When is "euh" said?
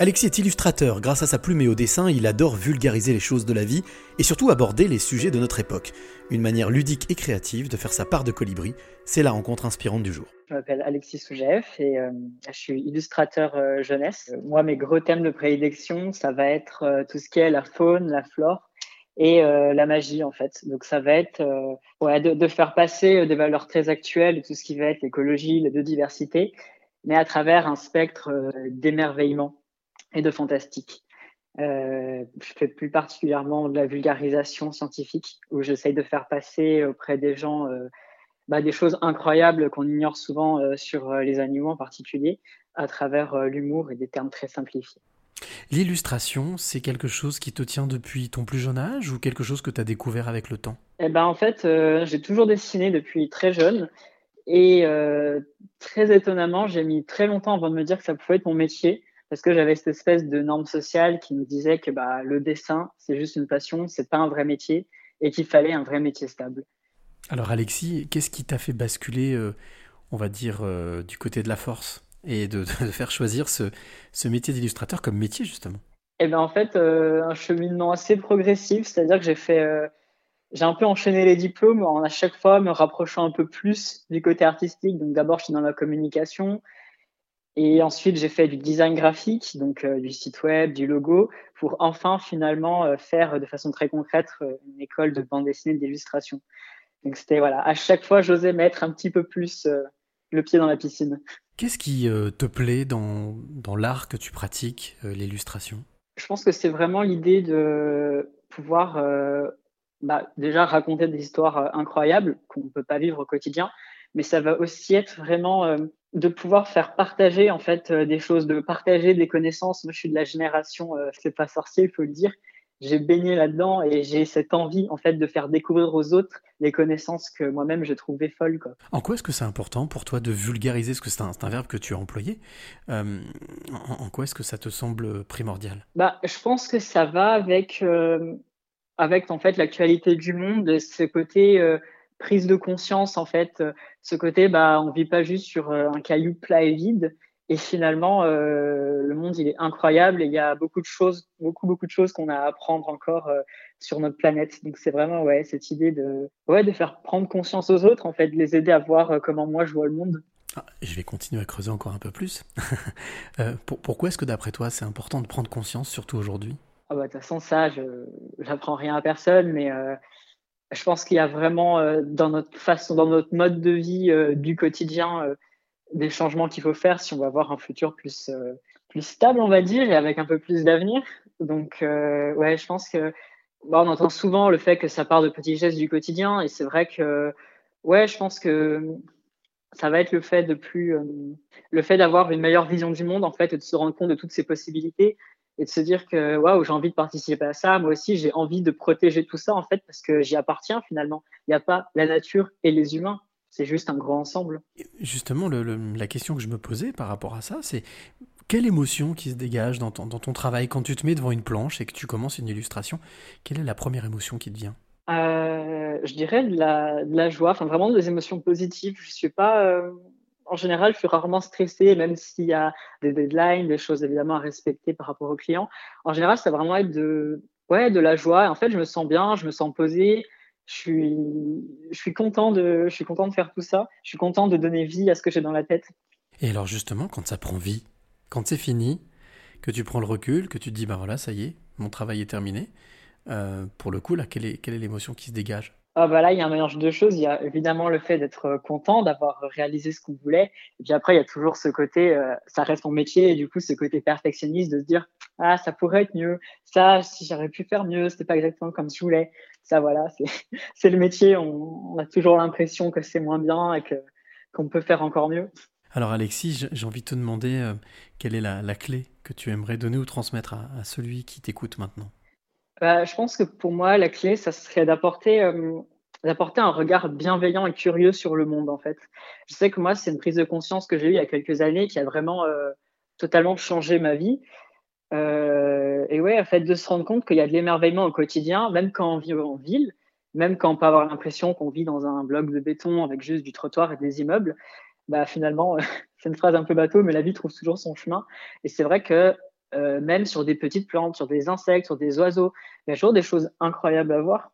11.98-12.12, 13.56-13.82, 16.84-17.04, 31.58-32.24, 37.66-37.88, 40.60-40.76, 69.34-69.54, 70.62-71.02, 76.74-77.22, 89.84-89.98, 92.84-92.96, 94.42-94.56, 117.90-118.04, 120.96-121.10, 132.88-133.20, 137.82-138.36, 143.60-143.72, 145.72-145.88, 148.22-149.02, 153.26-153.40, 159.10-159.18, 171.78-172.02, 174.10-174.34, 175.22-175.34, 178.28-178.54, 181.82-182.34, 190.96-191.04, 215.08-215.98, 219.64-219.92, 243.28-243.66, 248.46-248.58, 252.14-252.34, 267.56-267.74, 275.42-275.80, 282.44-282.70, 285.12-286.06